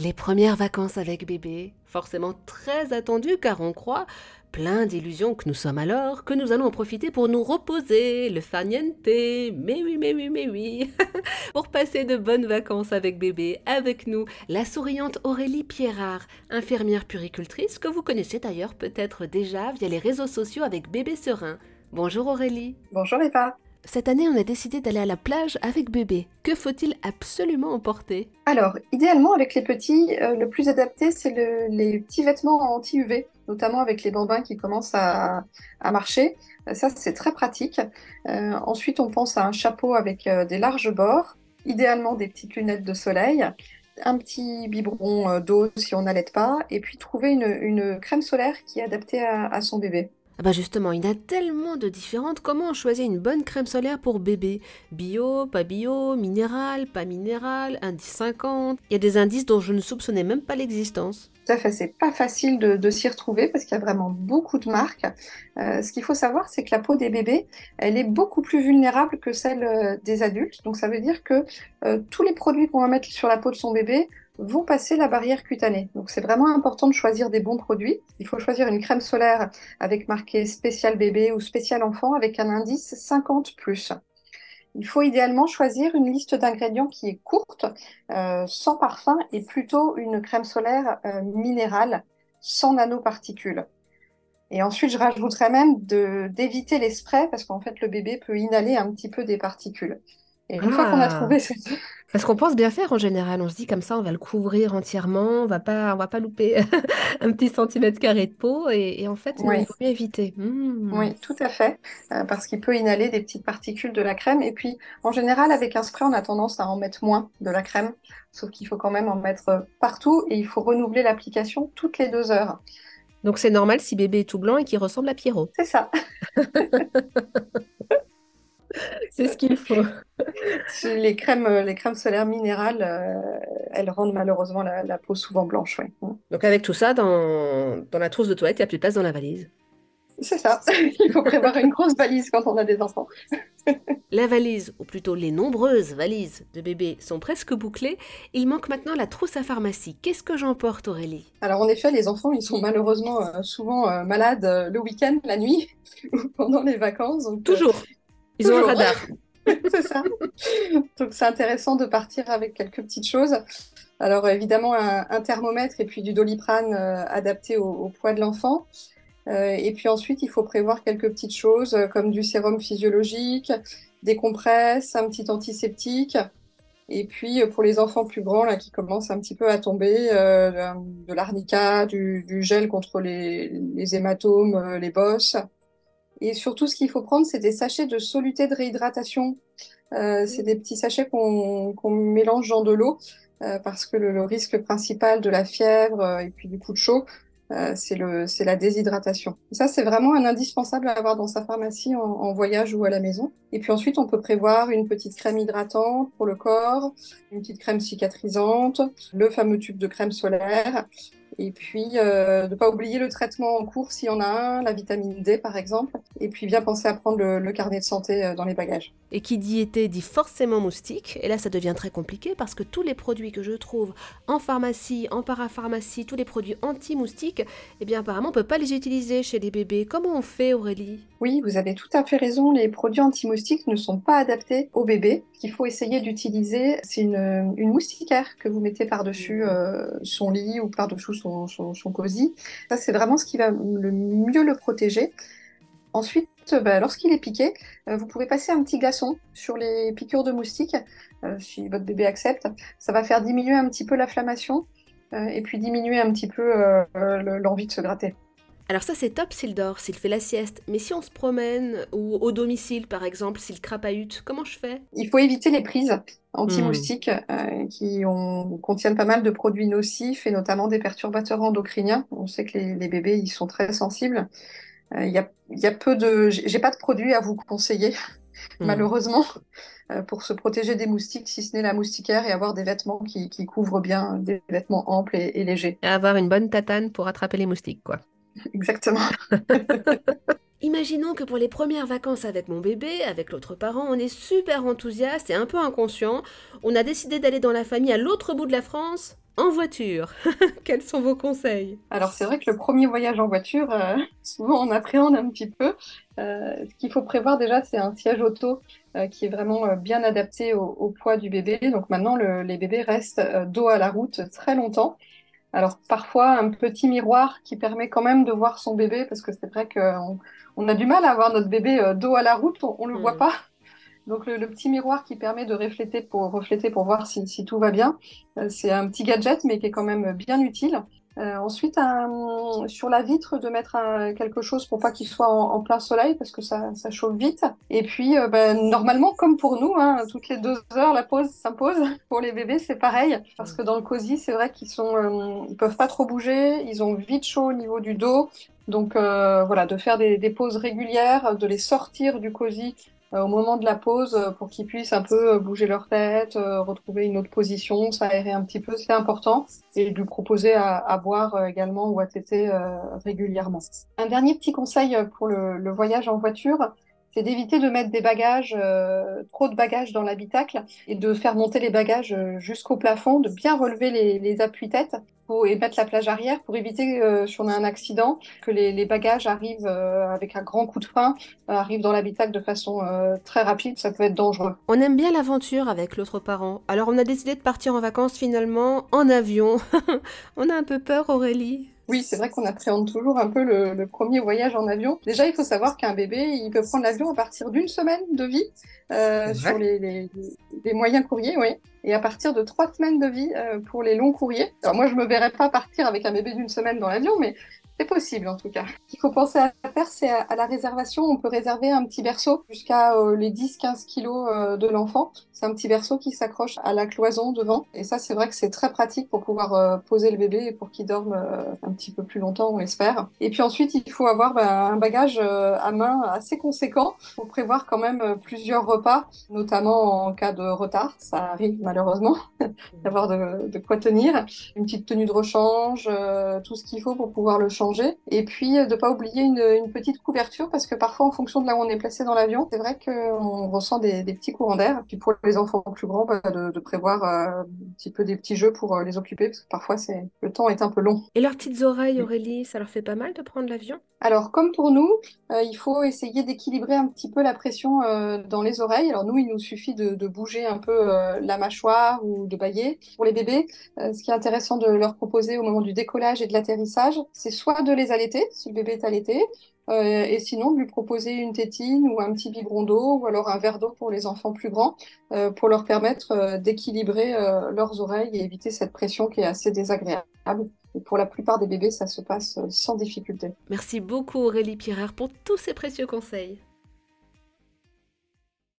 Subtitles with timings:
[0.00, 4.06] Les premières vacances avec bébé, forcément très attendues car on croit,
[4.52, 8.40] plein d'illusions que nous sommes alors, que nous allons en profiter pour nous reposer, le
[8.40, 10.92] farniente, mais oui, mais oui, mais oui,
[11.52, 17.80] pour passer de bonnes vacances avec bébé, avec nous, la souriante Aurélie Pierrard, infirmière puricultrice
[17.80, 21.58] que vous connaissez d'ailleurs peut-être déjà via les réseaux sociaux avec bébé serein.
[21.90, 22.76] Bonjour Aurélie.
[22.92, 23.56] Bonjour Eva.
[23.84, 26.26] Cette année, on a décidé d'aller à la plage avec bébé.
[26.42, 28.28] Que faut-il absolument emporter?
[28.44, 31.30] Alors, idéalement, avec les petits, euh, le plus adapté, c'est
[31.70, 35.44] les petits vêtements anti-UV, notamment avec les bambins qui commencent à,
[35.84, 36.36] marcher.
[36.68, 37.80] Euh, ça, c'est très pratique.
[38.28, 42.84] Euh, ensuite, on pense à un chapeau avec des larges bords, idéalement des petites lunettes
[42.84, 43.46] de soleil,
[44.04, 48.80] un petit biberon d'eau si on n'allait pas, et puis trouver une, crème solaire qui
[48.80, 50.10] est adaptée à son bébé.
[50.40, 52.38] Ah bah justement, il y a tellement de différentes.
[52.38, 54.60] Comment on choisit une bonne crème solaire pour bébé?
[54.92, 58.78] Bio, pas bio, minéral, pas minéral, indice 50.
[58.88, 61.32] Il y a des indices dont je ne soupçonnais même pas l'existence.
[61.44, 64.60] Tout à fait, c'est pas facile de, s'y retrouver parce qu'il y a vraiment beaucoup
[64.60, 65.06] de marques.
[65.56, 68.62] Euh, ce qu'il faut savoir, c'est que la peau des bébés, elle est beaucoup plus
[68.62, 70.62] vulnérable que celle euh, des adultes.
[70.62, 71.46] Donc ça veut dire que
[71.84, 74.08] euh, tous les produits qu'on va mettre sur la peau de son bébé
[74.38, 75.90] vont passer la barrière cutanée.
[75.94, 78.00] Donc c'est vraiment important de choisir des bons produits.
[78.20, 82.48] Il faut choisir une crème solaire avec marqué spécial bébé ou spécial enfant avec un
[82.48, 83.56] indice 50
[84.76, 87.66] Il faut idéalement choisir une liste d'ingrédients qui est courte,
[88.10, 92.04] euh, sans parfum et plutôt une crème solaire euh, minérale,
[92.40, 93.66] sans nanoparticules.
[94.50, 95.80] Et ensuite, je rajouterais même
[96.30, 100.00] d'éviter les sprays parce qu'en fait, le bébé peut inhaler un petit peu des particules.
[100.48, 101.40] Et une fois qu'on a trouvé ah.
[101.40, 101.78] cette...
[102.12, 103.42] Parce qu'on pense bien faire en général.
[103.42, 106.06] On se dit comme ça, on va le couvrir entièrement, on va pas, on va
[106.06, 106.56] pas louper
[107.20, 108.70] un petit centimètre carré de peau.
[108.70, 110.32] Et, en fait, il faut bien éviter.
[110.36, 110.90] Mmh.
[110.98, 111.78] Oui, tout à fait.
[112.12, 114.42] Euh, parce qu'il peut inhaler des petites particules de la crème.
[114.42, 117.50] Et puis, en général, avec un spray, on a tendance à en mettre moins de
[117.50, 117.92] la crème.
[118.32, 122.08] Sauf qu'il faut quand même en mettre partout et il faut renouveler l'application toutes les
[122.08, 122.60] deux heures.
[123.24, 125.50] Donc c'est normal si bébé est tout blanc et qu'il ressemble à Pierrot.
[125.56, 125.90] C'est ça.
[129.10, 129.82] C'est ce qu'il faut.
[130.84, 133.38] les, crèmes, euh, les crèmes solaires minérales, euh,
[133.72, 135.80] elles rendent malheureusement la, peau souvent blanche.
[136.30, 138.82] Donc avec tout ça, dans, dans la trousse de toilette, il n'y a plus de
[138.82, 139.48] place dans la valise.
[140.20, 140.60] C'est ça.
[141.00, 143.06] Il faut prévoir une grosse valise quand on a des enfants.
[144.10, 147.98] la valise, ou plutôt les nombreuses valises de bébés, sont presque bouclées.
[148.32, 149.96] Il manque maintenant la trousse à pharmacie.
[150.02, 151.32] Qu'est-ce que j'emporte, Aurélie?
[151.40, 155.68] Alors en effet, les enfants, ils sont malheureusement euh, souvent malades le week-end, la nuit,
[156.12, 157.28] ou pendant les vacances.
[157.44, 157.74] Toujours.
[158.38, 158.94] Ils ont un radar.
[159.70, 160.02] c'est ça.
[160.98, 163.36] Donc c'est intéressant de partir avec quelques petites choses.
[164.00, 168.66] Alors évidemment un, thermomètre et puis du doliprane euh, adapté au, poids de l'enfant.
[169.26, 173.52] Euh, et puis ensuite il faut prévoir quelques petites choses euh, comme du sérum physiologique,
[174.02, 176.16] des compresses, un petit antiseptique.
[176.88, 180.08] Et puis pour les enfants plus grands là qui commencent un petit peu à tomber,
[180.08, 185.36] de l'arnica, du, gel contre les, les hématomes, les bosses.
[186.20, 189.36] Et surtout, ce qu'il faut prendre, c'est des sachets de soluté de réhydratation.
[189.94, 192.98] Euh, c'est des petits sachets qu'on mélange dans de l'eau
[193.42, 196.78] euh, parce que le, risque principal de la fièvre euh, et puis du coup de
[196.78, 197.06] chaud,
[197.74, 197.96] c'est
[198.44, 199.38] la déshydratation.
[199.52, 203.00] ça, c'est vraiment un indispensable à avoir dans sa pharmacie en, voyage ou à la
[203.00, 203.32] maison.
[203.52, 206.92] Et puis ensuite, on peut prévoir une petite crème hydratante pour le corps,
[207.32, 208.82] une petite crème cicatrisante,
[209.14, 210.84] le fameux tube de crème solaire,
[211.40, 214.62] et puis, euh, ne pas oublier le traitement en cours s'il y en a un,
[214.62, 215.96] la vitamine D par exemple.
[216.18, 218.92] Et puis, bien penser à prendre le, carnet de santé euh, dans les bagages.
[219.12, 221.18] Et qui dit été dit forcément moustique.
[221.22, 223.94] Et là, ça devient très compliqué parce que tous les produits que je trouve
[224.26, 227.44] en pharmacie, en parapharmacie, tous les produits anti-moustiques,
[227.80, 229.86] eh bien, apparemment, on ne peut pas les utiliser chez les bébés.
[229.86, 230.98] Comment on fait, Aurélie?
[231.20, 232.52] Oui, vous avez tout à fait raison.
[232.52, 235.22] Les produits anti-moustiques ne sont pas adaptés aux bébés.
[235.34, 240.58] Ce qu'il faut essayer d'utiliser, c'est une, moustiquaire que vous mettez par-dessus euh, son lit
[240.60, 241.74] ou par-dessous son son,
[242.76, 245.12] c'est vraiment ce qui va le mieux le protéger.
[245.92, 246.28] Ensuite,
[246.62, 247.54] bah, lorsqu'il est piqué,
[247.88, 250.76] euh, vous pouvez passer un petit glaçon sur les piqûres de moustiques,
[251.24, 252.48] euh, si votre bébé accepte.
[252.78, 254.66] Ça va faire diminuer un petit peu l'inflammation
[255.12, 256.52] euh, et puis diminuer un petit peu
[256.94, 258.14] l'envie de se gratter.
[258.70, 261.86] Alors ça c'est top s'il dort, s'il fait la sieste, mais si on se promène
[261.92, 264.82] ou au domicile par exemple, s'il crapahute, comment je fais?
[264.92, 265.98] Il faut éviter les prises
[266.34, 268.02] anti-moustiques euh, qui
[268.60, 272.06] contiennent pas mal de produits nocifs et notamment des perturbateurs endocriniens.
[272.10, 274.28] On sait que les, bébés ils sont très sensibles.
[274.94, 277.94] Euh, il y, a, peu de, j'ai pas de produits à vous conseiller
[278.60, 278.66] hmm.
[278.66, 279.24] malheureusement
[279.90, 282.98] euh, pour se protéger des moustiques, si ce n'est la moustiquaire et avoir des vêtements
[282.98, 285.78] qui, couvrent bien, des vêtements amples et, et légers.
[285.82, 287.98] Et avoir une bonne tatane pour attraper les moustiques, quoi.
[288.54, 289.00] Exactement.
[290.60, 294.64] Imaginons que pour les premières vacances avec mon bébé, avec l'autre parent, on est super
[294.64, 296.22] enthousiaste et un peu inconscient.
[296.64, 299.16] On a décidé d'aller dans la famille à l'autre bout de la France.
[299.36, 300.12] en voiture.
[300.64, 301.78] Quels sont vos conseils?
[301.90, 305.48] Alors c'est vrai que le premier voyage en voiture, euh, souvent on appréhende un petit
[305.48, 305.76] peu.
[306.18, 308.60] Euh, ce qu'il faut prévoir déjà, c'est un siège auto
[308.96, 311.58] euh, qui est vraiment bien adapté au, poids du bébé.
[311.70, 314.98] Donc maintenant, les bébés restent dos à la route très longtemps.
[315.52, 319.32] Alors parfois un petit miroir qui permet quand même de voir son bébé parce que
[319.32, 320.18] c'est vrai qu'on
[320.56, 322.98] on a du mal à voir notre bébé dos à la route, on, ne le
[322.98, 323.18] voit mm.
[323.18, 323.32] pas.
[324.08, 327.58] Donc le, petit miroir qui permet de refléter pour, refléter pour voir si, si tout
[327.58, 327.98] va bien,
[328.38, 330.82] euh, c'est un petit gadget mais qui est quand même bien utile.
[331.16, 331.78] Euh, ensuite,
[332.68, 333.76] sur la vitre, de mettre
[334.14, 337.44] quelque chose pour pas qu'il soit en, plein soleil parce que ça, chauffe vite.
[337.70, 341.30] Et puis, euh, ben, normalement, comme pour nous, hein, toutes les deux heures, la pause
[341.30, 341.76] s'impose.
[342.08, 345.44] Pour les bébés, c'est pareil parce que dans le cosy, c'est vrai qu'ils sont, euh,
[345.48, 348.30] ils peuvent pas trop bouger, ils ont vite chaud au niveau du dos.
[348.66, 353.26] Donc voilà, de faire des, des pauses régulières, de les sortir du cosy euh, au
[353.26, 357.06] moment de la pause euh, pour qu'ils puissent un peu euh, bouger leur tête, retrouver
[357.06, 359.46] une autre position, s'aérer un petit peu, c'est important.
[359.76, 362.50] Et lui proposer à, à boire également ou à téter
[363.04, 363.60] régulièrement.
[363.98, 366.58] Un dernier petit conseil pour le, le voyage en voiture,
[367.14, 371.34] c'est d'éviter de mettre des bagages, euh, trop de bagages dans l'habitacle et de faire
[371.34, 374.96] monter les bagages euh, jusqu'au plafond, de bien relever les, appuis-têtes
[375.46, 378.72] et mettre la plage arrière pour éviter, euh, si on a un accident, que les,
[378.72, 381.16] les bagages arrivent avec un grand coup de frein,
[381.48, 382.80] arrivent dans l'habitacle de façon
[383.24, 384.54] très rapide, ça peut être dangereux.
[384.68, 388.16] On aime bien l'aventure avec l'autre parent, alors on a décidé de partir en vacances
[388.16, 389.56] finalement en avion.
[390.36, 391.68] on a un peu peur Aurélie?
[391.88, 394.98] Oui, c'est vrai qu'on appréhende toujours un peu le, premier voyage en avion.
[395.06, 398.24] Déjà, il faut savoir qu'un bébé, il peut prendre l'avion à partir d'une semaine de
[398.24, 398.44] vie
[398.92, 400.10] euh, sur les,
[400.74, 401.48] moyens courriers, oui.
[401.84, 404.52] Et à partir de trois semaines de vie euh, pour les longs courriers.
[404.62, 407.34] Alors moi, je me verrais pas partir avec un bébé d'une semaine dans l'avion, mais
[407.78, 408.64] c'est possible en tout cas.
[408.86, 411.04] Ce qu'il faut penser à faire, c'est à, la réservation.
[411.04, 415.12] On peut réserver un petit berceau jusqu'à euh, les 10-15 kilos euh, de l'enfant.
[415.32, 417.66] C'est un petit berceau qui s'accroche à la cloison devant.
[417.74, 420.52] Et ça, c'est vrai que c'est très pratique pour pouvoir euh, poser le bébé et
[420.52, 421.14] pour qu'il dorme
[421.62, 423.06] un petit peu plus longtemps, on l'espère.
[423.20, 427.66] Et puis ensuite, il faut avoir ben, un bagage à main assez conséquent pour prévoir
[427.66, 430.94] quand même plusieurs repas, notamment en cas de retard.
[430.98, 432.16] Ça arrive malheureusement
[432.84, 434.26] d'avoir de, de, quoi tenir.
[434.56, 435.88] Une petite tenue de rechange,
[436.44, 437.67] tout ce qu'il faut pour pouvoir le changer
[438.10, 441.40] et puis, euh, de ne pas oublier une, petite couverture, parce que parfois, en fonction
[441.40, 444.56] de là où on est placé dans l'avion, c'est vrai qu'on ressent des, petits courants
[444.56, 444.82] d'air.
[444.88, 448.36] Puis pour les enfants plus grands, bah, de, prévoir euh, un petit peu des petits
[448.36, 451.02] jeux pour euh, les occuper, parce que parfois, c'est le temps est un peu long.
[451.14, 453.78] Et leurs petites oreilles, Aurélie, ça leur fait pas mal de prendre l'avion?
[454.00, 454.88] Alors, comme pour nous,
[455.30, 457.80] il faut essayer d'équilibrer un petit peu la pression
[458.28, 458.90] dans les oreilles.
[458.90, 460.86] Alors nous, il nous suffit de, bouger un peu
[461.20, 462.78] la mâchoire ou de bailler.
[462.94, 466.28] Pour les bébés, ce qui est intéressant de leur proposer au moment du décollage et
[466.28, 469.20] de l'atterrissage, c'est soit de les allaiter, si le bébé est allaité,
[469.68, 473.28] euh, et sinon de lui proposer une tétine ou un petit biberon d'eau ou alors
[473.28, 474.76] un verre d'eau pour les enfants plus grands
[475.12, 477.12] euh, pour leur permettre euh, d'équilibrer
[477.52, 480.06] leurs oreilles et éviter cette pression qui est assez désagréable.
[480.74, 483.32] Et pour la plupart des bébés, ça se passe sans difficulté.
[483.50, 486.40] Merci beaucoup Aurélie Pierre pour tous ces précieux conseils.